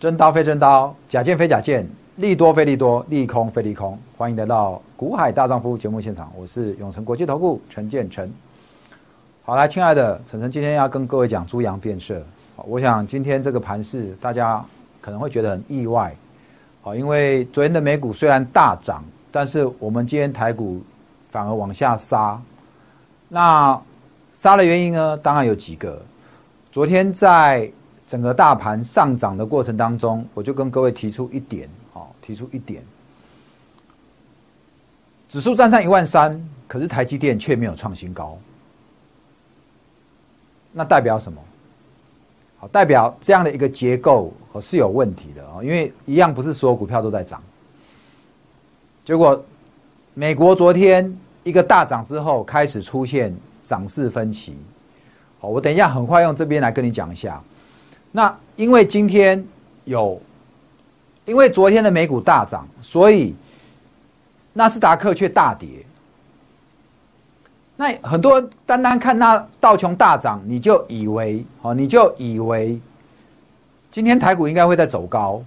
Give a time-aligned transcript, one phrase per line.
[0.00, 1.86] 真刀非真刀，假剑非假剑，
[2.16, 3.98] 利多非利多，利空非利空。
[4.16, 8.26] 欢迎来到股海大丈夫节目现场，我是永成国际投顾陈建成。
[9.44, 12.18] 好，来，亲爱的陈晨，今天要跟各位讲猪羊变色。
[12.56, 14.64] 我想今天这个盘势，大家
[15.02, 16.16] 可能会觉得很意外。
[16.80, 20.80] 好，因为昨天的美股虽然大涨，但是我们今天台股
[21.28, 22.40] 反而往下杀。
[23.28, 23.78] 那
[24.32, 25.14] 杀的原因呢？
[25.18, 26.00] 当然有几个。
[26.72, 27.70] 昨天在
[28.10, 32.82] 整个大盘上涨的过程当中，我就跟各位提出一点，好，提出一点，
[35.28, 38.36] 指数站上一万三，可是台积电却没有创新高，
[40.72, 41.40] 那代表什么？
[42.58, 47.40] 好，代表这样的一个结构是有问题的啊，因为一样不是所有股票都在涨，
[49.04, 49.40] 结果
[50.14, 54.56] 美国昨天一个大涨之后，开始出现涨势分歧，
[55.38, 57.40] 好，我等一下很快用这边来跟你讲一下。
[58.12, 59.44] 那因为今天
[59.84, 60.20] 有，
[61.24, 63.34] 因为昨天的美股大涨，所以
[64.52, 65.68] 纳斯达克却大跌。
[67.76, 72.78] 那很多人单单看那道琼大涨，你就以为哦，你就以为
[73.90, 75.42] 今天台股应该会在走高。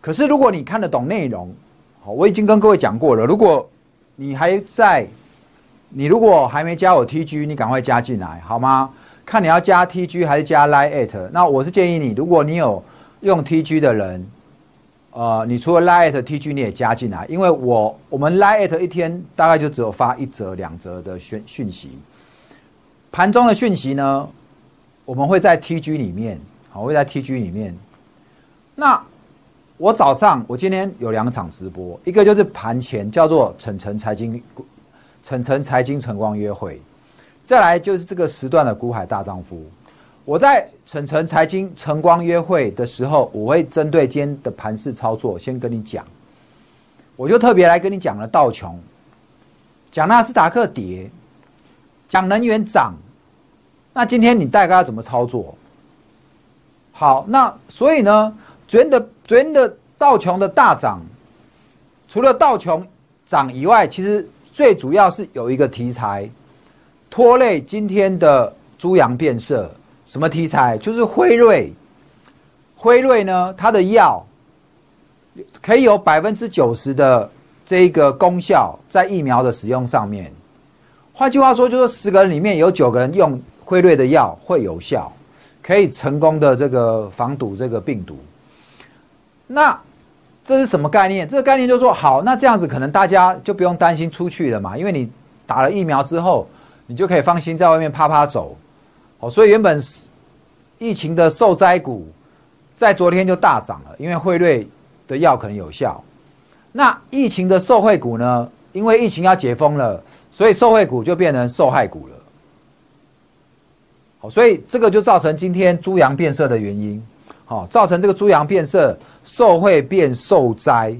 [0.00, 1.54] 可是如果你看得懂内容，
[2.02, 3.26] 好，我已经跟各位讲过了。
[3.26, 3.68] 如果
[4.16, 5.06] 你还在，
[5.88, 8.90] 你如果还没加我 TG，你赶快加进来好吗？
[9.26, 12.82] 看你要加 TG 还是加 Line，那我是建议你，如果你有
[13.20, 14.26] 用 TG 的人，
[15.12, 21.98] 呃，你除了 Line TG 你也加进来，因为我我们 Line 一天大概就只有发一则两则的讯讯息，
[23.10, 24.28] 盘中的讯息呢，
[25.04, 26.38] 我们会在 TG 里面，
[26.70, 27.74] 好会在 TG 里面。
[28.74, 29.02] 那
[29.78, 34.42] 我早上我今天有两场直播，一个就是盘前叫做晨晨财经，
[35.22, 36.80] 晨晨财经晨光约会。
[37.44, 39.62] 再来就是这个时段的股海大丈夫，
[40.24, 46.02] 我在晨晨财经晨光约会的时候，我会针对今天的盘势操作先跟你讲，
[47.16, 48.80] 我就特别来跟你讲了道琼，
[49.92, 51.10] 讲纳斯达克跌，
[52.08, 52.94] 讲能源涨，
[53.92, 55.54] 那今天你大概要怎么操作？
[56.92, 58.34] 好，那所以呢，
[58.66, 60.98] 昨天的昨天的道琼的大涨，
[62.08, 62.86] 除了道琼
[63.26, 66.26] 涨以外，其实最主要是有一个题材。
[67.14, 69.70] 拖累今天的猪羊变色，
[70.04, 70.76] 什么题材？
[70.78, 71.72] 就是辉瑞。
[72.74, 74.20] 辉瑞呢，它的药
[75.62, 77.30] 可以有百分之九十的
[77.64, 80.28] 这个功效在疫苗的使用上面。
[81.12, 85.12] 换句话说，就是十个人里面有九个人用辉瑞的药会有效，
[85.62, 88.18] 可以成功的这个防堵这个病毒。
[89.46, 89.80] 那
[90.44, 91.28] 这是什么概念？
[91.28, 95.08] 这个概念就是说，好，那这样子可能大家就不用担心出去了嘛，因为你
[95.46, 96.48] 打了疫苗之后。
[96.86, 98.56] 你就可以放心在外面啪啪走，
[99.18, 99.82] 好，所以原本
[100.78, 102.06] 疫情的受灾股
[102.76, 104.68] 在昨天就大涨了，因为汇瑞
[105.08, 106.02] 的药可能有效。
[106.72, 108.50] 那疫情的受惠股呢？
[108.72, 110.02] 因为疫情要解封了，
[110.32, 112.16] 所以受惠股就变成受害股了。
[114.18, 117.00] 好，所以这个就造成今天猪羊变色的原因。
[117.44, 120.92] 好，造成这个猪羊变色，受惠变受灾。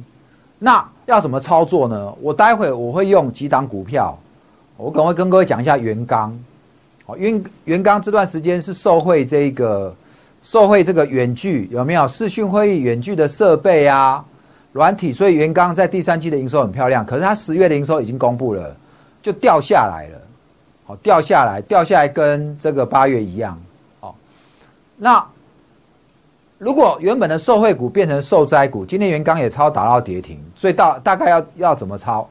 [0.58, 2.14] 那要怎么操作呢？
[2.20, 4.16] 我待会我会用几档股票。
[4.76, 6.36] 我赶快跟各位讲一下元刚，
[7.06, 9.94] 哦，元元刚这段时间是受惠这个
[10.42, 14.24] 受惠这个远距有没有视讯会议远距的设备啊
[14.72, 18.76] 软体，所以元刚在第三季的营收很漂亮，可是它十月的营收已经公布了，
[19.22, 20.20] 就掉下来了，
[20.86, 23.56] 好掉下来掉下来跟这个八月一样，
[24.00, 24.16] 好，
[24.96, 25.24] 那
[26.58, 32.28] 如果原本的受惠股变成受灾股，今天元刚也超打到跌停，所以大大概要要怎么抄？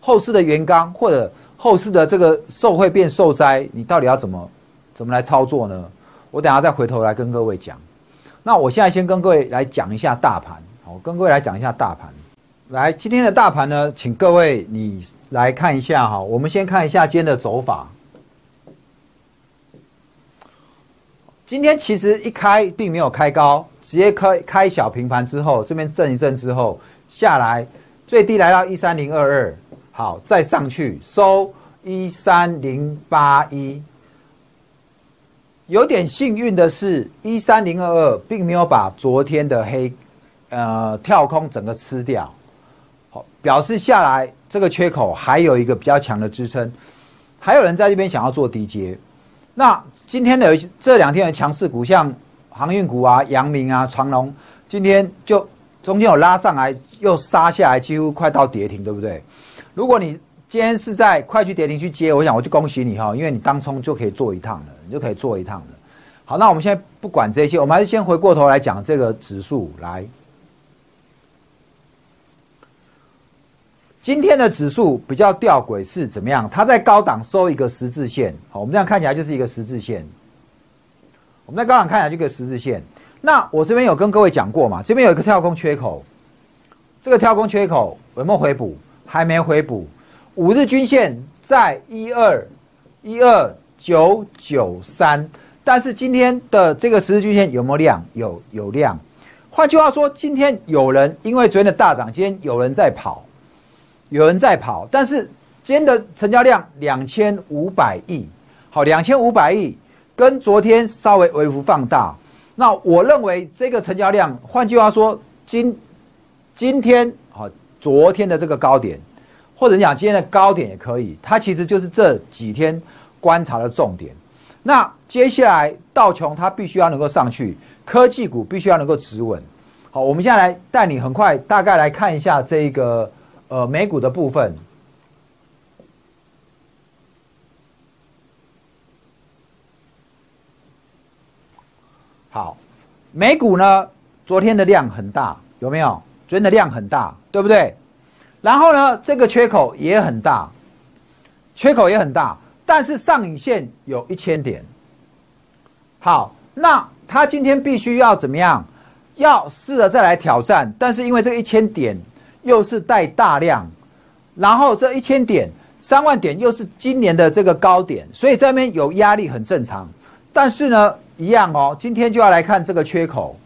[0.00, 1.32] 后市的元刚或者。
[1.56, 4.50] 后市的这个受惠变受灾，你到底要怎么
[4.94, 5.84] 怎么来操作呢？
[6.30, 7.78] 我等下再回头来跟各位讲。
[8.42, 12.08] 那我现在先跟各位来讲一下大盘，好，跟各位来讲一下大盘。
[12.68, 16.20] 来，今天的大盘呢，请各位你来看一下哈。
[16.20, 17.88] 我们先看一下今天的走法。
[21.46, 26.78] 今天其实一开并没有开高，直接开开小平盘之后，这边震一震之后
[27.08, 27.66] 下来，
[28.06, 29.54] 最低来到一三零二二。
[29.98, 31.50] 好，再上去收
[31.82, 33.82] 一三零八一，
[35.68, 39.90] 有点幸运的是，一三零二二并没有把昨天的黑，
[40.50, 42.30] 呃，跳空整个吃掉，
[43.08, 46.70] 好，表示下来这个缺口还有一个比较强的支撑，
[47.40, 48.98] 还有人在这边想要做低阶，
[49.54, 52.12] 那今天的这两天的强势股，像
[52.50, 54.30] 航运股啊、阳明啊、长隆，
[54.68, 55.48] 今天就
[55.82, 59.22] 中间有拉上来，又杀下来，几乎快到跌停，对不对？
[59.76, 60.18] 如果你
[60.48, 65.66] 今天是在快去跌停去接，我想我就恭喜你哈，因为你当冲就可以做一趟了，你就可以做一趟了。
[66.24, 69.70] 好，那我们现在不管这些，我们还是先回过头来讲这个指数。
[69.82, 70.02] 来，
[74.00, 76.48] 今天的指数比较吊诡是怎么样？
[76.50, 80.06] 它在高档收一个十字线，好，我们这样看起来就是一个十字线。
[81.44, 82.82] 我们在高档看起来就一个十字线。
[83.20, 84.82] 那我这边有跟各位讲过嘛？
[84.82, 86.02] 这边有一个跳空缺口，
[87.02, 88.74] 这个跳空缺口有没有回补？
[89.06, 89.86] 还没回补。
[90.34, 92.46] 五日均线在一二
[93.02, 95.26] 一二九九三。
[95.64, 98.04] 但是今天的这个十字均线有没有量？
[98.12, 98.96] 有有量。
[99.50, 103.24] 换句话说，今天有人因为昨天的大涨，今天有人在跑，
[104.10, 104.86] 有人在跑。
[104.90, 105.28] 但是
[105.64, 108.28] 今天的成交量两千五百亿，
[108.70, 109.76] 好，两千五百亿
[110.14, 112.14] 跟昨天稍微微幅放大。
[112.54, 115.76] 那我认为这个成交量，换句话说，今
[116.54, 117.12] 今天，
[117.86, 118.98] 昨天的这个高点，
[119.54, 122.82] 或者讲今天的高点也可以，它其实就是这几天
[123.20, 124.12] 观察的重点。
[124.64, 129.40] 那接下来道琼它必须要能够上去，科技股必须要能够止稳。
[129.92, 133.08] 好，我们现在来带你很快大概来看一下这个
[133.46, 134.52] 呃美股的部分。
[142.30, 142.56] 好，
[143.12, 143.88] 美股呢
[144.26, 146.02] 昨天的量很大，有没有？
[146.26, 147.76] 昨天的量很大，对不对？
[148.40, 150.48] 然后呢，这个缺口也很大，
[151.54, 152.34] 缺口也很大。
[152.64, 154.64] 但是上影线有一千点，
[155.98, 158.64] 好，那他今天必须要怎么样？
[159.16, 161.94] 要试着再来挑战，但是因为这一千点
[162.42, 163.70] 又是带大量，
[164.34, 169.86] 然后这一千点三万点又是今年的这个高点，所以这边有压力很正常。
[170.32, 173.38] 但是呢，一样哦，今天就要来看这个缺口，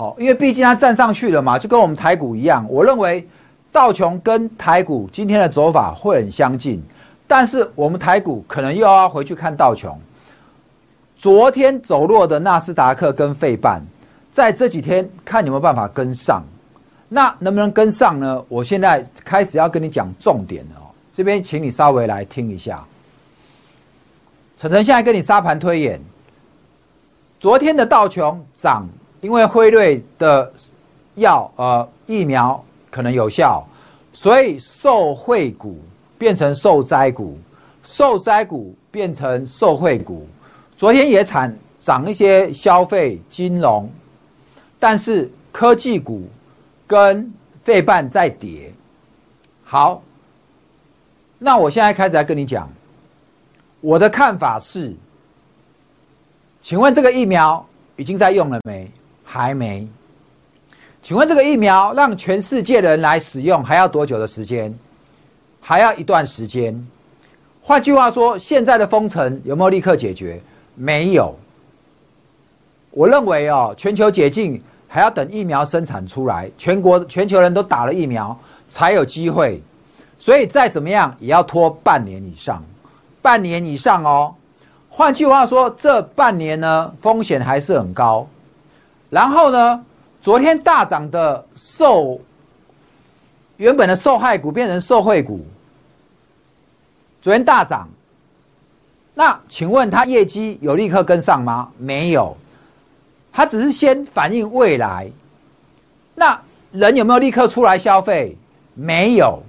[0.00, 2.64] 好，因为毕竟它站上去了嘛，就跟我们台股一样。
[2.70, 3.28] 我认为
[3.70, 6.82] 道琼跟台股今天的走法会很相近。
[7.28, 9.94] 但是我们台股可能又要回去看道琼。
[11.18, 13.82] 昨天走弱的纳斯达克跟费半，
[14.30, 16.42] 在这几天看有没有办法跟上。
[17.06, 18.42] 那能不能跟上呢？
[18.48, 20.88] 我现在开始要跟你讲重点了哦。
[21.12, 22.82] 这边请你稍微来听一下。
[24.56, 26.00] 陈晨现在跟你沙盘推演，
[27.38, 28.88] 昨天的道琼涨，
[29.20, 30.52] 因为辉瑞的
[31.14, 33.66] 药呃疫苗可能有效，
[34.12, 35.78] 所以受惠股。
[36.20, 37.38] 变成受灾股，
[37.82, 40.28] 受灾股变成受惠股。
[40.76, 43.90] 昨天也产涨一些消费金融，
[44.78, 46.28] 但是科技股
[46.86, 47.32] 跟
[47.64, 48.70] 费半在跌。
[49.64, 50.02] 好，
[51.38, 52.70] 那我现在开始来跟你讲，
[53.80, 54.94] 我的看法是，
[56.60, 58.90] 请问这个疫苗已经在用了没？
[59.32, 59.86] 还没。
[61.00, 64.76] 请问这个疫苗让全世界人来使用，还要多久的时间？
[65.60, 66.84] 还要一段时间。
[67.62, 70.40] 换句话说，现在的封城有没有立刻解决？
[70.74, 71.32] 没有。
[72.90, 78.36] 我认为哦，全球解禁还要等疫苗生产出来，全国全球人都打了疫苗
[78.68, 79.62] 才有机会。
[80.18, 82.64] 所以再怎么样也要拖半年以上，
[83.22, 84.34] 半年以上哦。
[84.88, 88.26] 换句话说，这半年呢风险还是很高。
[89.10, 89.84] 然后呢，
[90.22, 92.18] 昨天大涨的受。
[93.56, 95.44] 原本的受害股变成受惠股，
[97.20, 97.86] 昨天大涨，
[99.12, 101.68] 那请问它业绩有立刻跟上吗？
[101.76, 102.34] 没有，
[103.30, 105.10] 它只是先反映未来。
[106.14, 106.40] 那
[106.72, 108.34] 人有没有立刻出来消费？
[108.72, 109.42] 没有，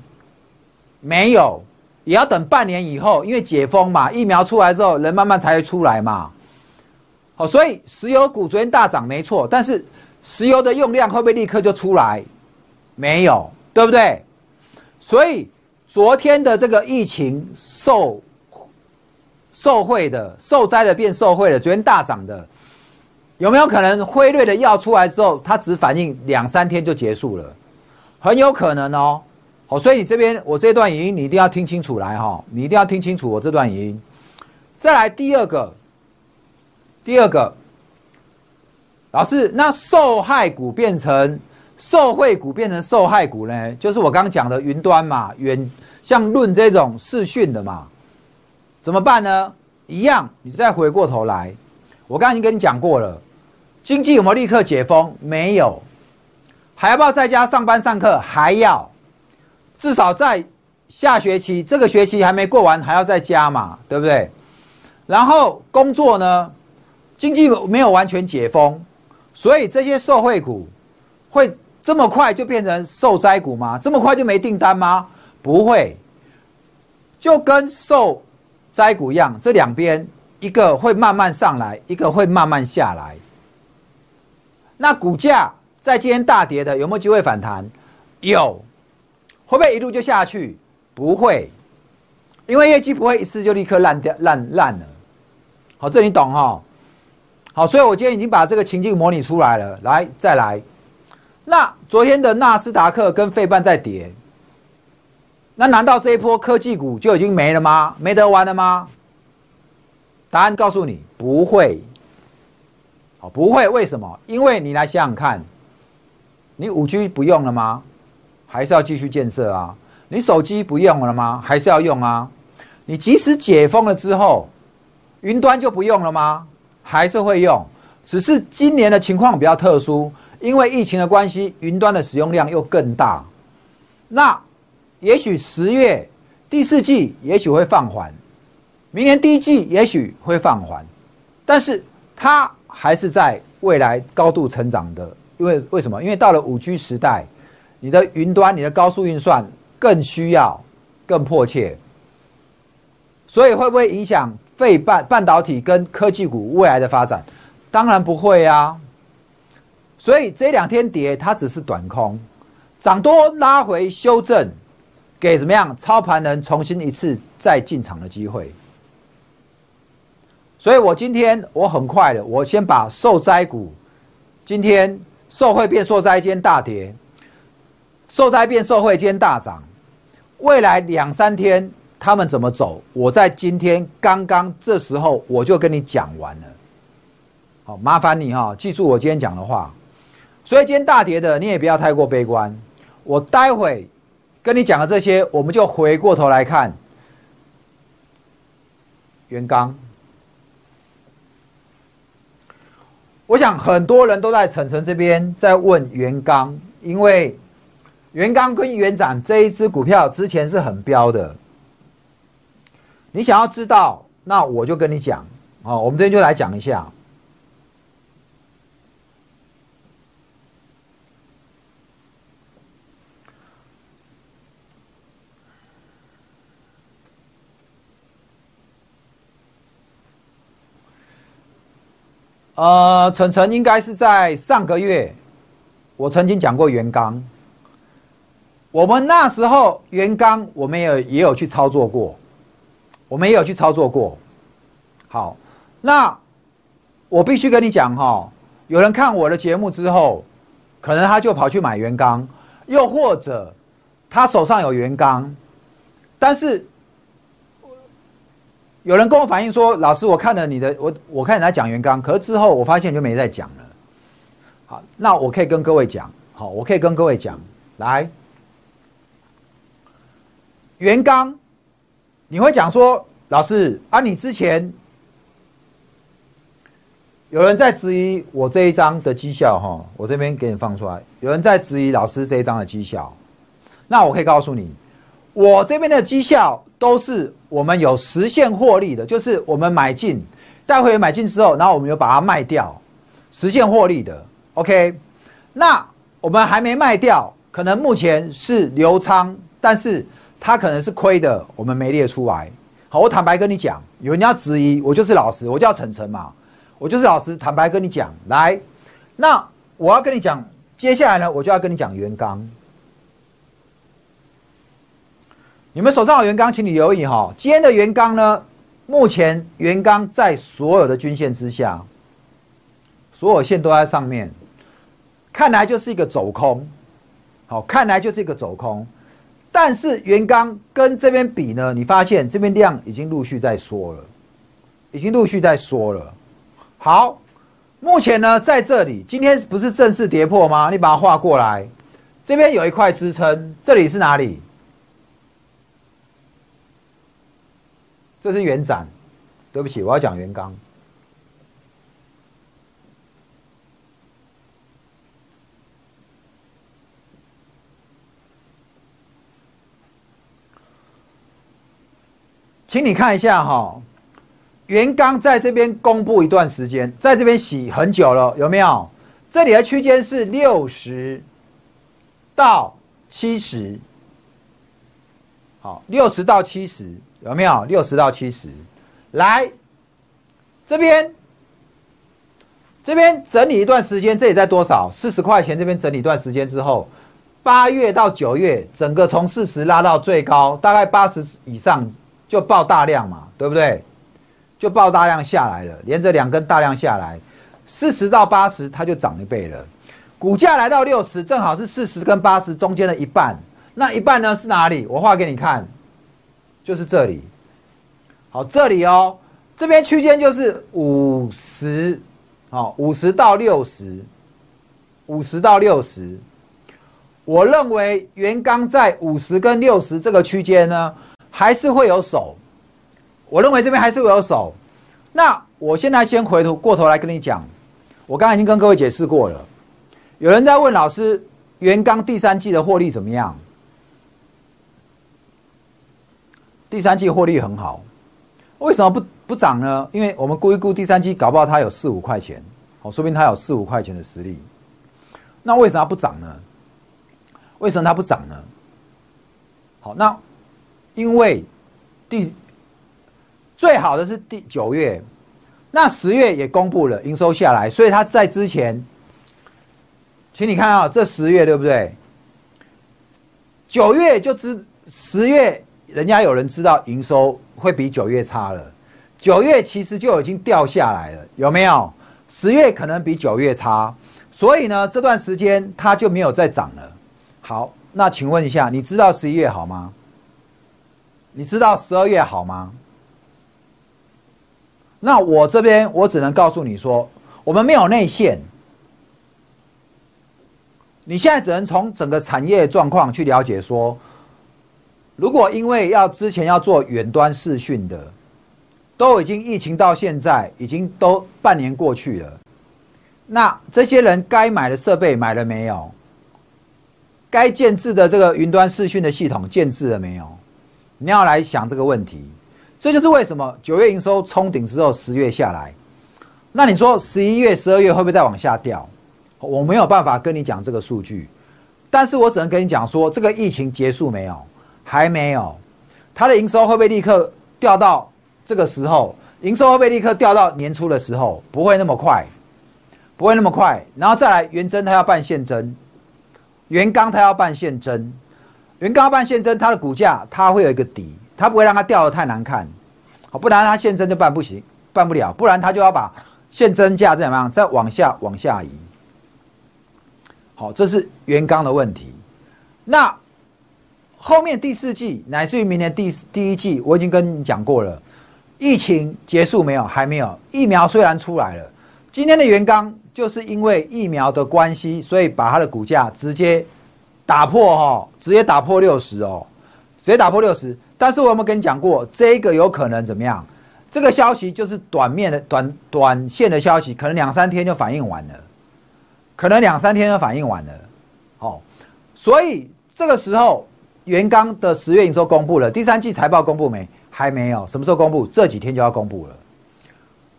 [1.00, 1.64] 没有，
[2.04, 6.30] 也要等半年以后，因为解封嘛，疫苗出来之后，人慢慢才会出来嘛。
[7.42, 9.84] 哦，所以石油股昨天大涨没错，但是
[10.24, 12.24] 石油的用量会不会立刻就出来？
[12.96, 13.50] 没有。
[13.74, 14.22] 对不对？
[15.00, 15.50] 所以
[15.88, 18.22] 昨天的这个疫情受
[19.54, 22.46] 受贿的、受灾的变受贿的，昨天大涨的，
[23.38, 27.56] 有没有可能辉瑞的药出来之后，它只反应两三天就结束了？
[28.20, 29.22] 很有可能哦。
[29.68, 34.02] 好，所以你这边我这段语音你一定要听清楚来哈，你一定要听清楚我这段语音。
[34.82, 35.74] 再来第二个，
[37.04, 37.54] 第二个，
[39.12, 41.40] 老师，那受害股变成？
[41.78, 45.72] 受惠股变成受害股呢，就是我刚刚讲的云端嘛，远
[46.04, 47.88] 像论这种视讯的嘛，
[48.84, 49.52] 怎么办呢？
[49.88, 51.52] 一样，你再回过头来，
[52.06, 53.20] 我刚刚已经跟你讲过了，
[53.84, 55.12] 经济有没有立刻解封？
[55.20, 55.82] 没有，
[56.76, 58.20] 还要不要在家上班上课？
[58.20, 58.88] 还要，
[59.76, 60.46] 至少在
[60.88, 64.30] 下学期这个学期还没过完，还要在家嘛，对不对？
[65.08, 66.52] 然后工作呢，
[67.22, 68.84] 经济没有完全解封，
[69.32, 70.68] 所以这些受惠股
[71.30, 71.56] 会。
[71.84, 73.76] 这么快就变成受灾股吗？
[73.76, 75.08] 这么快就没订单吗？
[75.42, 75.98] 不会，
[77.20, 78.22] 就跟受
[78.72, 80.08] 灾股一样，这两边
[80.40, 83.16] 一个会慢慢上来，一个会慢慢下来。
[84.78, 87.68] 那股价在今天大跌的有没有机会反弹？
[88.20, 88.64] 有，
[89.48, 90.56] 会不会一路就下去？
[90.94, 91.50] 不会，
[92.46, 94.86] 因为业绩不会一次就立刻烂掉烂烂了。
[95.80, 96.62] 好，这你懂哈？
[97.62, 99.80] 好，所以我今天已经把这个情境模拟出来了。
[99.84, 100.60] 来，再来。
[101.46, 104.12] 那昨天的纳斯达克跟费半在跌，
[105.54, 107.96] 那难道这一波科技股就已经没了吗？
[108.00, 108.88] 没得玩了吗？
[110.32, 111.80] 答案告诉你，不会。
[113.20, 114.20] 哦，不会，为什么？
[114.26, 115.40] 因为你来想想看，
[116.56, 117.84] 你五 G 不用了吗？
[118.48, 119.76] 还是要继续建设啊？
[120.08, 121.40] 你手机不用了吗？
[121.46, 122.28] 还是要用啊？
[122.86, 124.50] 你即使解封了之后，
[125.20, 126.48] 云端就不用了吗？
[126.84, 127.66] 还是会用？
[128.06, 133.24] 只是今年的情况比较特殊，因为疫情的关系，云端的使用量又更大。
[134.08, 134.40] 那
[135.00, 136.08] 也许十月
[136.50, 138.14] 第四季也许会放缓，
[138.92, 140.86] 明年第一季也许会放缓，
[141.46, 141.84] 但是
[142.16, 142.52] 它。
[142.74, 145.06] 还是在未来高度成长的，
[145.38, 146.02] 因为为什么？
[146.02, 147.26] 因为到了五 G 时代，
[147.82, 149.46] 你的云端、你的高速运算
[149.78, 150.58] 更需要、
[151.06, 151.78] 更迫切，
[153.28, 157.24] 所以会不会影响费半半导体跟科技股未来的发展？
[157.72, 158.78] 当然不会啊。
[159.98, 162.20] 所以这两天跌，它只是短空，
[162.80, 164.48] 涨多拉回修正，
[165.20, 168.54] 给怎么样操盘人重新一次再进场的机会。
[170.60, 173.74] 所以我今天我很快的，我先把受灾股，
[174.46, 176.94] 今天受惠变受灾间大跌，
[178.10, 179.64] 受灾变受惠间大涨，
[180.38, 181.68] 未来两三天
[182.04, 182.82] 他们怎么走？
[182.94, 186.48] 我在今天刚刚这时候我就跟你讲完了。
[187.64, 189.72] 好，麻烦你哈，记住我今天讲的话。
[190.44, 192.60] 所以今天大跌的你也不要太过悲观。
[193.04, 193.88] 我待会
[194.42, 196.76] 跟你讲的这些，我们就回过头来看
[199.28, 199.78] 元刚。
[203.28, 207.38] 我想很多人都在晨晨这边在问元刚，因为
[208.14, 211.36] 元刚跟元展这一支股票之前是很标的。
[213.12, 215.26] 你想要知道，那我就跟你讲
[215.64, 216.88] 哦，我们这边就来讲一下。
[232.56, 235.16] 呃，晨晨应该是在上个月，
[235.98, 237.22] 我曾经讲过原刚。
[238.70, 242.16] 我们那时候原刚，我们也也有去操作过，
[243.12, 244.18] 我们也有去操作过。
[245.10, 245.36] 好，
[245.82, 246.18] 那
[247.10, 248.32] 我必须跟你讲哈，
[248.68, 250.24] 有人看我的节目之后，
[250.80, 252.26] 可能他就跑去买元刚，
[252.68, 253.54] 又或者
[254.10, 255.36] 他手上有元刚，
[256.18, 256.66] 但是。
[258.84, 263.64] 有人跟我反映说：“老师，我看了你的，我我看你在讲元刚，可是之后我发现就没再讲了。”
[264.66, 267.40] 好，那我可以跟各位讲，好，我可以跟各位讲，
[267.78, 268.10] 来，
[270.80, 271.38] 元刚，
[272.34, 274.72] 你会讲说，老师啊，你之前
[277.30, 283.14] 有人在质疑我这一张的绩效，哈，我这边给你放出来，有人在质疑老师这一张的绩效，
[283.86, 284.74] 那我可以告诉你，
[285.34, 286.64] 我这边的绩效。
[286.82, 290.20] 都是我们有实现获利的，就是我们买进，
[290.66, 292.76] 带会买进之后，然后我们又把它卖掉，
[293.32, 294.26] 实现获利的。
[294.56, 295.00] OK，
[295.54, 295.86] 那
[296.20, 300.04] 我们还没卖掉，可能目前是流仓，但是
[300.44, 302.52] 它可能是亏的，我们没列出来。
[302.90, 306.34] 好，我坦白跟你讲，有人要质疑，我就是老实，我叫晨晨嘛，
[306.80, 308.60] 我就是老实，坦白跟你讲，来，
[309.16, 310.44] 那我要跟你讲，
[310.76, 312.50] 接下来呢，我就要跟你讲元刚。
[315.74, 317.32] 你们手上有元钢，请你留意哈。
[317.38, 318.44] 今天的元钢呢，
[318.88, 321.80] 目前元钢在所有的均线之下，
[323.14, 324.30] 所有线都在上面，
[325.32, 326.68] 看来就是一个走空。
[327.46, 328.88] 好，看来就是一个走空。
[329.52, 334.04] 但是原钢跟这边比呢，你发现这边量已经陆续在缩了，
[334.92, 336.14] 已经陆续在缩了。
[336.78, 337.22] 好，
[337.80, 340.70] 目前呢在这里，今天不是正式跌破吗？
[340.72, 341.68] 你把它画过来，
[342.24, 344.40] 这边有一块支撑，这里是哪里？
[348.22, 348.88] 这是原展，
[349.52, 350.56] 对不起，我要讲原钢。
[362.72, 363.76] 请你看一下哈，
[364.68, 368.90] 原刚在这边公布一段时间，在这边洗很久了，有没有？
[369.30, 371.22] 这里的区间是六十
[372.34, 372.74] 到
[373.10, 373.78] 七十，
[375.60, 376.90] 好，六十到七十。
[377.20, 378.48] 有没有六十到七十？
[379.12, 379.52] 来，
[380.66, 381.14] 这边
[382.82, 384.90] 这边整理一段时间，这里在多少？
[384.90, 385.60] 四十块钱。
[385.60, 386.88] 这边整理一段时间之后，
[387.44, 391.86] 八月到九月，整个从四十拉到最高，大概八十以上
[392.32, 393.84] 就爆大量嘛，对不对？
[394.58, 397.20] 就爆大量下来了，连着两根大量下来，
[397.68, 399.66] 四十到八十，它就涨一倍了。
[400.18, 403.36] 股价来到六十，正好是四十跟八十中间的一半。
[403.74, 404.86] 那一半呢是哪里？
[404.88, 405.68] 我画给你看，
[406.64, 407.22] 就是这里。
[408.30, 409.18] 好，这里哦，
[409.58, 412.00] 这边区间就是五十，
[412.50, 414.00] 好，五十到六十，
[415.08, 416.18] 五十到六十。
[417.26, 420.96] 我认为原刚在五十跟六十这个区间呢，
[421.42, 422.36] 还是会有手。
[423.28, 424.54] 我认为这边还是会有手。
[425.12, 427.44] 那我现在先回头过头来跟你讲，
[428.06, 429.44] 我刚才已经跟各位解释过了。
[430.20, 431.20] 有人在问老师，
[431.58, 433.36] 原钢第三季的获利怎么样？
[436.70, 437.82] 第三季获利很好，
[438.60, 439.90] 为什么不不涨呢？
[439.92, 442.40] 因为我们估一估第三季，搞不好它有四五块钱，
[442.84, 444.40] 好，说明它有四五块钱的实力。
[445.42, 446.36] 那为什么不涨呢？
[447.58, 448.36] 为什么它不涨呢？
[449.80, 450.16] 好，那
[450.96, 451.44] 因为
[452.10, 452.34] 第
[453.58, 455.02] 最好的是第九月，
[455.72, 458.84] 那十月也公布了营收下来，所以它在之前，
[460.34, 461.94] 请你看啊，这十月对不对？
[463.68, 465.64] 九月就知十月。
[465.94, 468.72] 人家有人知道营收会比九月差了，
[469.20, 471.92] 九月其实就已经掉下来了，有没有？
[472.30, 473.94] 十月可能比九月差，
[474.32, 476.96] 所以呢，这段时间它就没有再涨了。
[477.42, 479.92] 好，那请问一下，你知道十一月好吗？
[481.34, 482.72] 你知道十二月好吗？
[485.00, 487.10] 那我这边我只能告诉你说，
[487.44, 488.40] 我们没有内线，
[491.06, 493.98] 你现在只能从整个产业状况去了解说。
[495.16, 498.12] 如果因为要之前要做远端视讯的，
[498.98, 502.40] 都已经疫情到现在已经都半年过去了，
[503.26, 505.92] 那这些人该买的设备买了没有？
[507.30, 510.38] 该建制的这个云端视讯的系统建制了没有？
[511.04, 512.30] 你要来想这个问题，
[512.80, 515.74] 这就是为什么九月营收冲顶之后十月下来，
[516.52, 518.88] 那你说十一月、十二月会不会再往下掉？
[519.40, 521.28] 我没有办法跟你讲这个数据，
[521.90, 524.40] 但是我只能跟你讲说这个疫情结束没有？
[524.84, 525.56] 还没有，
[526.14, 528.08] 它的营收会不会立刻掉到
[528.46, 529.16] 这个时候？
[529.42, 531.42] 营收会不会立刻掉到年初的时候？
[531.52, 532.24] 不会那么快，
[533.18, 533.84] 不会那么快。
[533.96, 535.76] 然后再来，元真它要办现增，
[536.68, 538.14] 元刚它要办现增，
[538.82, 542.68] 元刚要办现增，它的股价它会有一个底，它不会让它掉的太难看，
[543.32, 544.62] 好，不然它现增就办不行，
[544.94, 546.12] 办不了，不然它就要把
[546.52, 548.70] 现增价怎么样，再往下往下移。
[550.56, 552.14] 好，这是原刚的问题。
[552.84, 553.16] 那。
[554.24, 558.00] 后面第四季乃至于明年第第一季，我已经跟你讲过了。
[558.60, 559.84] 疫情结束没有？
[559.84, 560.38] 还没有。
[560.52, 561.68] 疫苗虽然出来了，
[562.12, 566.64] 今天的原刚就是因为疫苗的关系，所以把它的股价直接
[567.26, 569.46] 打破哈，直接打破六十哦，
[570.02, 570.78] 直接打破六十。
[570.98, 573.46] 但是我有没有跟你讲过，这个有可能怎么样？
[573.90, 578.34] 这个消息就是短面的短短线的消息，可能两三天就反应完了，
[579.36, 580.74] 可能两三天就反应完了。
[581.38, 581.62] 好，
[582.16, 583.66] 所以这个时候。
[584.06, 586.88] 元刚的十月营收公布了，第三季财报公布没？
[587.12, 588.26] 还没有，什么时候公布？
[588.26, 589.36] 这几天就要公布了，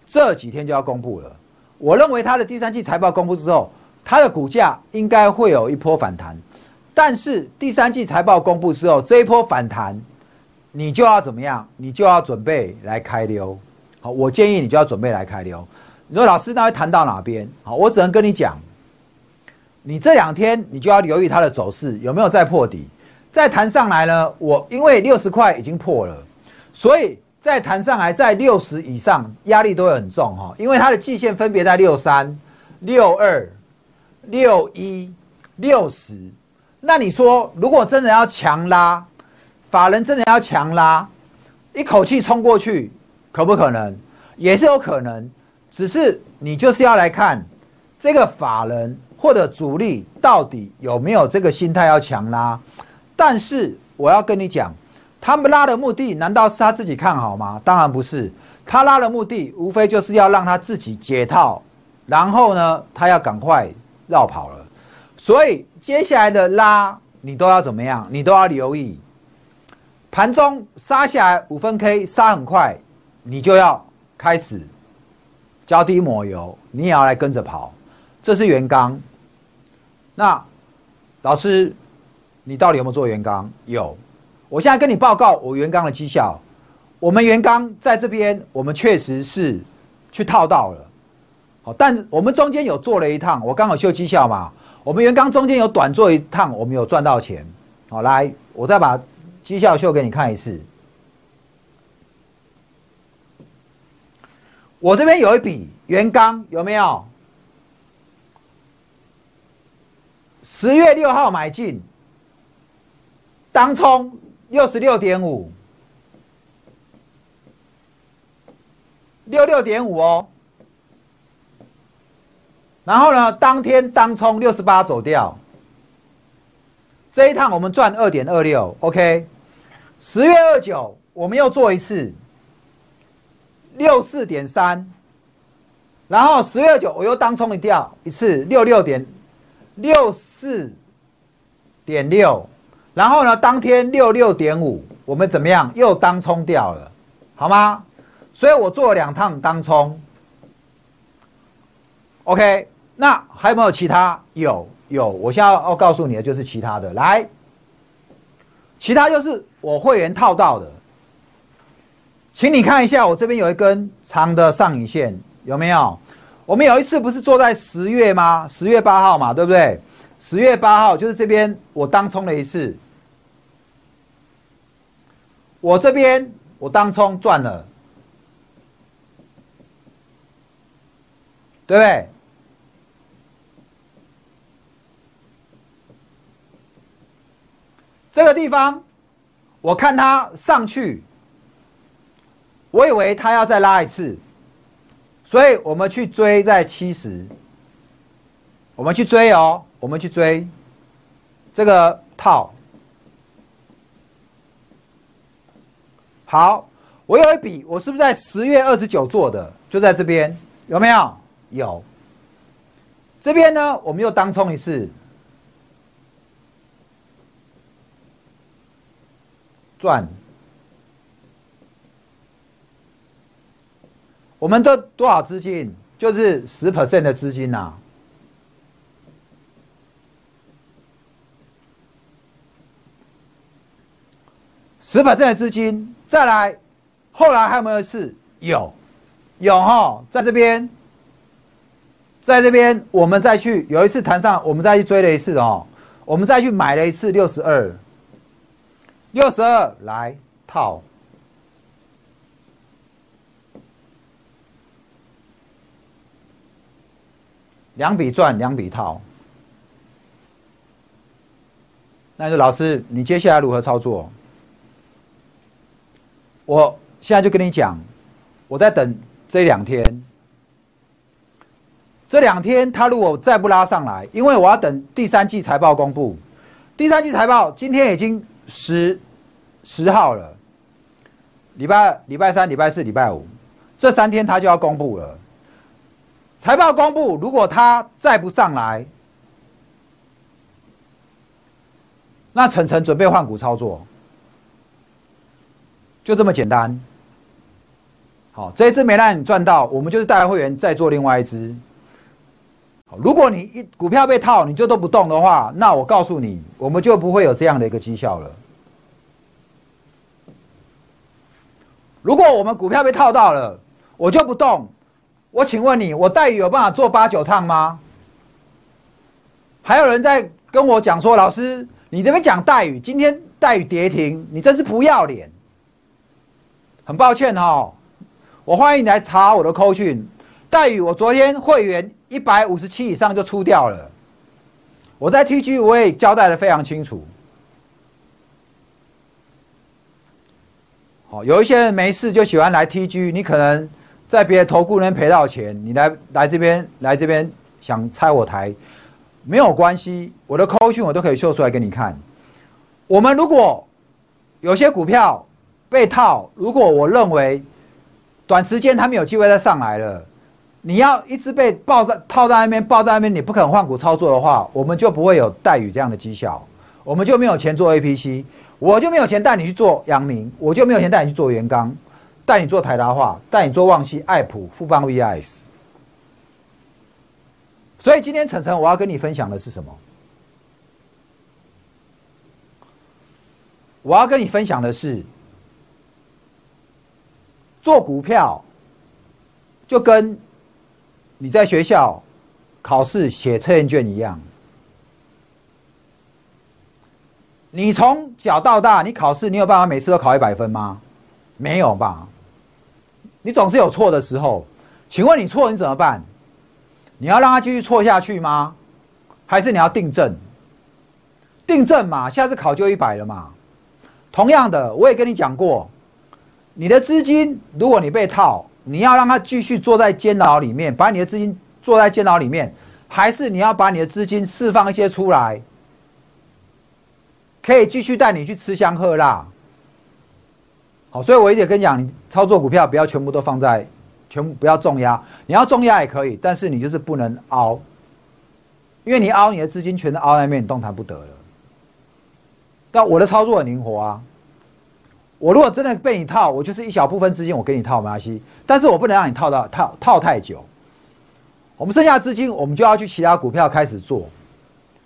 [0.04, 1.30] 这几天就要公布了。
[1.78, 3.70] 我认为它的第三季财报公布之后，
[4.04, 6.36] 它的股价应该会有一波反弹。
[6.94, 9.98] 但是第三季财报公布之后，这一波反弹，
[10.70, 11.66] 你就要怎么样？
[11.76, 13.58] 你就要准备来开溜。
[14.00, 15.66] 好，我建议你就要准备来开溜。
[16.08, 17.48] 你说老师，那会谈到哪边？
[17.62, 18.58] 好，我只能跟你讲，
[19.82, 22.86] 你这两天你就要留意它的走势有没有再破底。
[23.32, 24.30] 再弹上来呢？
[24.38, 26.14] 我因为六十块已经破了，
[26.74, 30.54] 所以再弹上来在六十以上，压力都会很重哈。
[30.58, 32.38] 因为它的季线分别在六三、
[32.80, 33.48] 六二、
[34.24, 35.10] 六一、
[35.56, 36.18] 六十。
[36.84, 39.04] 那你说，如果真的要强拉，
[39.70, 41.06] 法人真的要强拉，
[41.72, 42.90] 一口气冲过去，
[43.30, 43.96] 可不可能？
[44.36, 45.30] 也是有可能，
[45.70, 47.46] 只是你就是要来看
[48.00, 52.58] 这个法人或者主力到底有没有这个心态要强拉。
[53.14, 54.74] 但是我要跟你讲，
[55.20, 57.60] 他们拉的目的难道是他自己看好吗？
[57.62, 58.28] 当然不是，
[58.66, 61.62] 他拉的目的无非就是要让他自己解套，
[62.06, 63.68] 然后呢，他要赶快
[64.08, 64.66] 绕跑了。
[65.16, 68.08] 所以接下来的拉你都要怎么样？
[68.10, 68.98] 你都要留意，
[70.10, 72.74] 盘中杀下来五分 K 杀很快，
[73.22, 73.84] 你就要
[74.16, 74.62] 开始
[75.66, 77.74] 脚底抹油，你也要来跟着跑。
[78.22, 78.98] 这是原钢。
[80.14, 80.42] 那
[81.20, 81.74] 老师。
[82.44, 83.48] 你到底有没有做原钢？
[83.66, 83.96] 有，
[84.48, 86.36] 我现在跟你报告我原钢的绩效。
[86.98, 89.60] 我们原钢在这边，我们确实是
[90.10, 90.84] 去套到了。
[91.62, 94.50] 好，但我们中间有做了一趟，我刚好秀绩效嘛。
[94.84, 97.46] 我们原刚中间有短做一趟，我们有赚到钱。
[97.88, 99.00] 好，来，我再把
[99.42, 100.60] 绩效秀给你看一次。
[104.80, 107.06] 我这边有一笔原钢，有没有？
[110.42, 111.80] 十月六号买进，
[113.52, 114.12] 当冲
[114.48, 115.52] 六十六点五，
[119.26, 120.26] 六六点五哦。
[122.84, 125.36] 然后呢，当天当冲六十八走掉，
[127.12, 129.26] 这一趟我们赚二点二六，OK。
[130.00, 132.12] 十月二九我们又做一次。
[133.78, 134.86] 六四点三，
[136.06, 139.06] 然后十月二九我又当冲一掉一次六六点
[139.76, 140.70] 六四
[141.82, 142.46] 点六，
[142.92, 146.92] 然后呢当天六六点五，我们怎么样又当冲掉了，
[147.34, 147.82] 好吗？
[148.34, 149.98] 所以我做了两趟当冲。
[152.24, 154.20] OK，那还有没有其他？
[154.34, 157.26] 有有，我现在要告诉你的就是其他的，来，
[158.78, 160.70] 其他就是我会员套到的。
[162.32, 165.98] 请你看一下，我这边有一根长的上影线，有没有？
[166.46, 168.46] 我们有一次不是做在十月吗？
[168.48, 169.80] 十月八号嘛，对不对？
[170.18, 172.76] 十月八号就是这边我当冲了一次，
[175.60, 177.66] 我这边我当冲赚了，
[181.66, 182.08] 对不对？
[188.12, 188.80] 这个地方
[189.60, 191.02] 我看它上去。
[192.70, 194.16] 我以为他要再拉一次，
[195.24, 197.26] 所以我们去追在七十，
[198.74, 200.48] 我们去追哦，我们去追
[201.52, 202.50] 这个套。
[206.24, 206.66] 好，
[207.04, 209.52] 我有一笔，我是不是在十月二十九做的？
[209.68, 210.34] 就在这边，
[210.66, 211.14] 有没有？
[211.50, 211.84] 有。
[213.20, 214.88] 这边呢，我们又当冲一次，
[219.82, 220.06] 赚。
[224.38, 225.74] 我们这多少资金？
[225.98, 227.72] 就是十 percent 的资金呐，
[234.80, 235.94] 十 percent 的资金。
[236.06, 236.56] 再来，
[237.10, 238.14] 后来还有没有一次？
[238.40, 238.72] 有，
[239.38, 240.68] 有哈，在这边，
[242.20, 245.66] 在这边，我们再去有一次谈上，我们再去追了一次哦，
[246.04, 247.72] 我们再去买了一次六十二，
[249.12, 250.82] 六十二来套。
[257.74, 259.00] 两笔赚，两笔套。
[262.16, 264.10] 那说老师，你接下来如何操作？
[266.44, 267.78] 我现在就跟你讲，
[268.46, 268.94] 我在等
[269.28, 270.04] 这两天。
[272.08, 276.14] 这两天他如果再不拉上来，因为我要等第三季财报公布。
[276.76, 278.98] 第三季财报今天已经十
[279.64, 280.34] 十号了，
[281.54, 283.26] 礼拜二礼拜三、礼拜四、礼拜五
[283.78, 285.18] 这三天他就要公布了。
[286.38, 288.84] 财报公布，如果他再不上来，
[292.32, 293.86] 那晨晨准备换股操作，
[296.02, 296.80] 就这么简单。
[298.32, 301.54] 好，这一支没让你赚到，我们就是带会员再做另外一只。
[302.98, 308.30] 如果你一股票被套，你就都不动的话，那我告诉你，我们就不会有这样的一个绩效了。
[312.02, 313.58] 如果我们股票被套到了，
[313.96, 314.68] 我就不动。
[315.30, 317.78] 我请问你，我待遇有办法做八九趟吗？
[319.62, 325.30] 还有人在跟我讲说，老师，你这边讲待遇，今天待遇跌停，你真是不要脸。
[326.84, 327.72] 很抱歉哈，
[328.44, 330.06] 我欢迎你来查我的扣讯。
[330.50, 333.90] 待遇我昨天会员一百五十七以上就出掉了，
[334.98, 337.02] 我在 TG 我也交代的非常清楚。
[341.08, 343.68] 好，有一些人没事就喜欢来 TG，你可能。
[344.08, 348.54] 在别的投顾那边赔到钱，你来来这边来这边想拆我台，
[349.24, 351.98] 没有关系，我的扣讯我都可以秀出来给你看。
[352.86, 353.66] 我们如果
[354.40, 355.26] 有些股票
[355.70, 357.42] 被套，如果我认为
[358.26, 360.04] 短时间它没有机会再上来了，
[360.62, 366.42] 你要一直被抱在套在那边抱在那边，你不肯换股操作的话，我们就不会有待遇这样的绩效，
[366.84, 368.24] 我们就没有钱做 A P C，
[368.58, 371.74] 我就没有钱带你去做阳明，我就没有钱带你去做元刚。
[372.24, 375.40] 带你做台达化，带你做旺西、爱普、富邦 VIS。
[377.80, 379.76] 所以今天晨晨我要跟你分享的是什么？
[383.82, 385.02] 我要跟你分享的是，
[387.60, 388.40] 做股票
[389.66, 390.16] 就跟
[391.22, 392.02] 你在学校
[392.60, 394.18] 考试写测验卷一样。
[397.52, 400.80] 你从小到大，你考试，你有办法每次都考一百分吗？
[401.36, 402.08] 没有吧？
[403.22, 404.44] 你总是有错的时候。
[404.88, 406.02] 请问你错你怎么办？
[406.98, 408.52] 你要让他继续错下去吗？
[409.24, 410.12] 还是你要订正？
[411.46, 413.30] 订正嘛，下次考就一百了嘛。
[414.10, 415.70] 同样的，我也跟你讲过，
[416.52, 422.54] 你的资金，如果你被套，你要让他继续坐在监牢里面，把你的资金坐在监牢里面，
[422.88, 425.40] 还是你要把你的资金释放一些出来？
[427.42, 429.26] 可以继续带你去吃香喝辣，
[430.90, 433.66] 好，所以我一直跟你讲，你操作股票不要全部都放在，
[434.08, 437.58] 全部不要重压，你要重压也可以，但是你就是不能凹，
[438.84, 441.06] 因为你凹你的资金全都凹在面，你动弹不得了。
[442.70, 444.00] 但我的操作很灵活啊，
[445.22, 450.44] 我如果真的被你套，我就是一小部分资金我给你套没关系，但是我不能让你套到套套太久，
[451.56, 454.08] 我们剩下资金我们就要去其他股票开始做。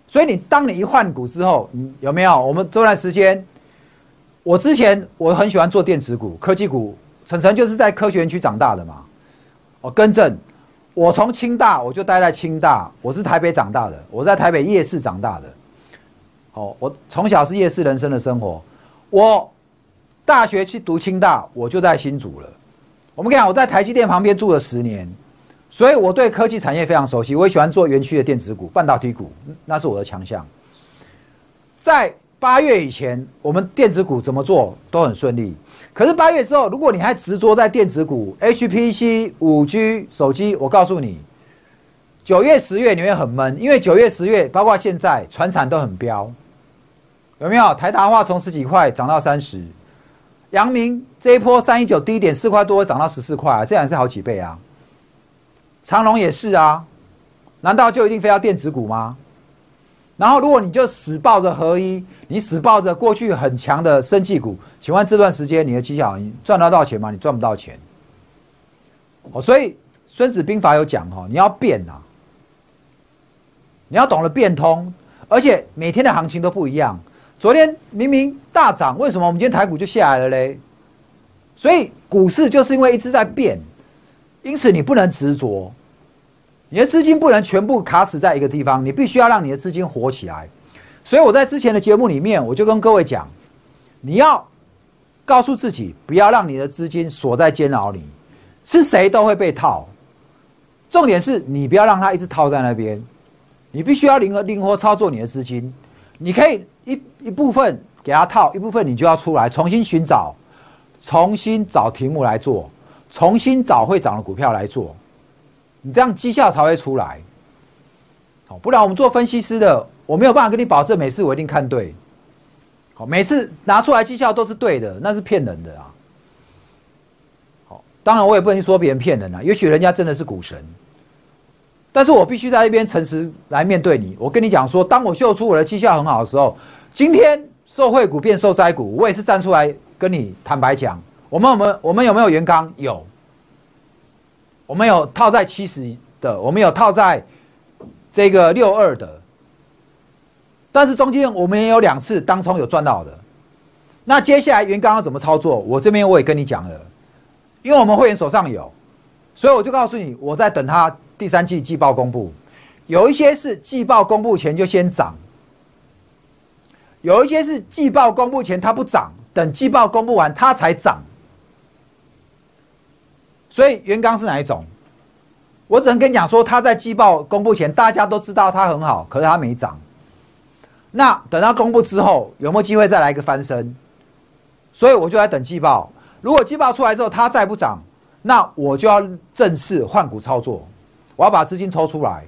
[0.06, 2.38] 所以你当你一换股之后，你有没有？
[2.38, 3.42] 我们这段时间，
[4.42, 6.94] 我之前我很喜欢做电子股、科技股。
[7.24, 9.02] 晨晨就是在科学园区长大的嘛。
[9.80, 10.36] 我更正，
[10.92, 15.48] 我从清大我就待在清大，我是台北长大的，我在台北夜市长大的。
[16.52, 18.62] 好，我从小是夜市人生的生活。
[19.08, 19.50] 我
[20.26, 22.48] 大学去读清大，我就在新竹了。
[23.14, 25.08] 我们讲，我在台积电旁边住了十年。
[25.68, 29.30] 所以我对科技产业非常熟悉，我也喜欢做园区的电子股、半导体股，
[29.64, 30.46] 那是我的强项。
[31.78, 35.54] 在八月以前，我们电子股怎么做都很顺利。
[35.92, 41.18] 可是八月之后，如果你还执着在电子股、HPC、五 G 手机，我告诉你，
[42.22, 46.30] 九月、十月你会很闷，因为九月、十月，包括现在，船产都很飙，
[47.38, 47.74] 有没有？
[47.74, 49.62] 台达化从十几块涨到三十，
[50.56, 54.58] 阳明这一波三一九低点四块多涨到十四块啊，这样是好几倍啊。
[55.84, 56.82] 长隆也是啊，
[57.60, 59.14] 难道就一定非要电子股吗？
[60.16, 67.10] 然后如果你就死抱着合一，你死抱着过去很强的生技股，请问这段时间你的绩效你赚得到钱吗？
[67.10, 67.78] 你赚不到钱。
[69.32, 69.68] 哦，所以
[70.06, 72.00] 《孙子兵法》有讲哦，你要变啊，
[73.88, 74.90] 你要懂得变通，
[75.28, 76.98] 而且每天的行情都不一样。
[77.38, 80.58] 昨天明明大涨，为什么我们今天台股就下来了嘞？
[81.54, 83.58] 所以股市就是因为一直在变。
[84.42, 85.72] 因此，你不能执着，
[86.68, 90.48] 你的资金不能全部卡死在一个地方，你必须要让你的资金活起来。
[91.04, 93.28] 所以我在之前的节目里面，我就跟各位讲，
[94.00, 94.46] 你要
[95.24, 98.02] 告诉自己，不要让你的资金锁在监牢里，
[98.64, 99.88] 是谁都会被套。
[100.88, 103.02] 重点是你不要让它一直套在那边，
[103.72, 105.74] 你必须要灵活灵活操作你的资金。
[106.18, 110.34] 你可以一一部分给他套，一部分你就要出来重新寻找，
[111.02, 112.70] 重新找题目来做。
[113.08, 114.94] 重新找会涨的股票来做，
[115.80, 117.20] 你这样绩效才会出来。
[118.48, 121.94] 好，不然我们做分析师的，我没有办法跟你保证每次我一定看对。
[122.94, 125.86] 好，每次拿出来绩效都是对的，那是骗人的啊。
[127.68, 130.62] 好，当然我也不能说别人骗人啊，也许人家真的是股神。
[131.92, 134.16] 但是我必须在一边诚实来面对你。
[134.18, 136.58] 我跟你讲说，当我秀出我的绩效很好的时候，
[136.96, 140.98] 今天受惠股变受灾股，我也是站出来跟你坦白讲。
[141.28, 142.72] 我们我们我们有没有元刚？
[142.78, 143.06] 有。
[144.64, 147.22] 我们有套在七十的，我们有套在
[148.10, 149.20] 这个六二的。
[150.72, 153.12] 但是中间我们也有两次当冲有赚到的。
[154.04, 155.58] 那接下来元刚要怎么操作？
[155.58, 156.80] 我这边我也跟你讲了，
[157.60, 158.72] 因为我们会员手上有，
[159.34, 162.32] 所以我就告诉你，我在等他第三季季报公布。
[162.86, 165.14] 有一些是季报公布前就先涨，
[167.06, 171.00] 有一些是季报公布前它不涨，等季报公布完它才涨。
[173.48, 174.64] 所以元刚是哪一种？
[175.68, 179.78] 我只能跟你讲说，他在季报公布前，大家都知道它很好，可是它没涨。
[180.90, 183.72] 那等到公布之后，有没有机会再来一个翻身？
[184.72, 185.88] 所以我就在等季报。
[186.20, 187.78] 如果季报出来之后它再不涨，
[188.22, 189.00] 那我就要
[189.32, 190.66] 正式换股操作。
[191.14, 192.24] 我要把资金抽出来，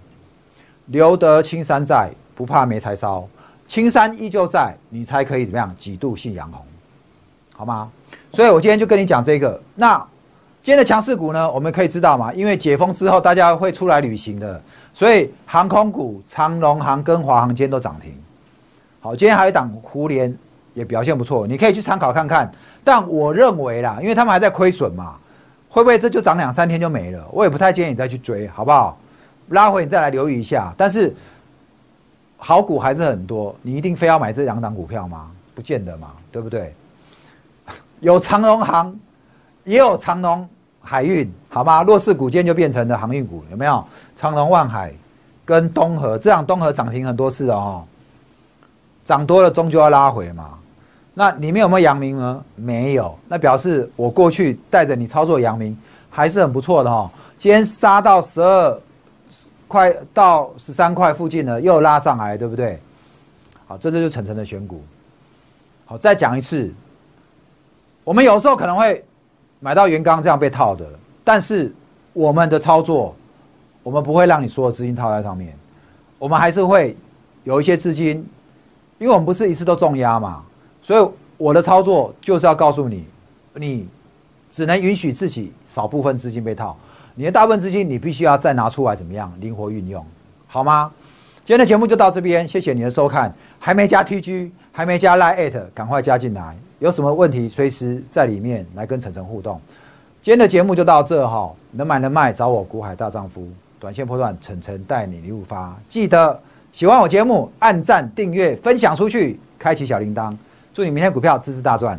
[0.87, 3.27] 留得青山在，不怕没柴烧。
[3.68, 5.72] 青山依旧在，你才可以怎么样？
[5.78, 6.64] 几度信阳红，
[7.54, 7.88] 好吗？
[8.33, 9.62] 所以我今天就跟你讲这个。
[9.76, 10.04] 那。
[10.61, 12.31] 今天的强势股呢，我们可以知道嘛？
[12.35, 14.61] 因为解封之后，大家会出来旅行的，
[14.92, 18.12] 所以航空股长龙航跟华航今天都涨停。
[19.00, 20.37] 好，今天还有一档湖联
[20.74, 22.50] 也表现不错，你可以去参考看看。
[22.85, 25.16] 但我认为啦，因为他们还在亏损嘛，
[25.70, 27.24] 会不会这就涨两三天就没了？
[27.31, 28.98] 我也不太建议你再去追，好不好？
[29.50, 30.74] 拉回你再来留意一下。
[30.76, 31.14] 但是
[32.38, 35.31] 好股还是很多，你一定非要买这两档股票吗？
[35.55, 36.72] 不见得嘛，对不对？
[38.01, 38.96] 有长龙航，
[39.64, 40.48] 也有长隆。
[40.81, 41.59] 海运好。
[41.59, 41.83] 好吗？
[41.83, 43.85] 弱势股今天就变成了航运股，有没有？
[44.16, 44.90] 长隆、万海
[45.44, 47.85] 跟东河，这样东河涨停很多次哦，
[49.05, 50.55] 涨多了终究要拉回嘛。
[51.12, 52.42] 那里面有没有阳明呢？
[52.55, 55.77] 没有，那表示我过去带着你操作阳明
[56.09, 57.11] 还是很不错的哈。
[57.37, 58.81] 今天杀到十二
[59.68, 62.81] 快到十三块附近呢，又拉上来，对不对？
[63.66, 64.83] 好，这就是层层的选股。
[65.85, 66.72] 好，再讲一次，
[68.02, 69.04] 我们有时候可能会
[69.61, 70.87] 买到原钢这样被套的，
[71.22, 71.72] 但是
[72.14, 73.14] 我们的操作，
[73.83, 75.54] 我们不会让你所有资金套在上面，
[76.18, 76.96] 我们还是会
[77.44, 78.26] 有一些资金，
[78.98, 80.42] 因为我们不是一次都重压嘛。
[80.83, 83.07] 所以我的操作就是要告诉你，
[83.54, 83.87] 你
[84.50, 86.74] 只能允许自己少部分资金被套，
[87.18, 90.07] 你的大部分资金你必须要再拿出来，怎么样灵活运用，
[90.46, 90.88] 好吗？
[91.44, 93.35] 今天的节目就到这边，谢谢你的收看。
[93.59, 96.57] 还没加 TG，还没加 Line，赶快加进来。
[96.78, 99.61] 有什么问题，随时在里面来跟晨晨互动。
[100.22, 103.48] 今天的节目就到这哈，能买能卖找我股海大丈夫，
[103.81, 105.76] 短线破断，晨晨带你入发。
[105.88, 110.33] 记得喜欢我节目，按赞、订阅、分享出去，开启小铃铛。
[110.72, 111.98] 祝你明天股票支支大赚。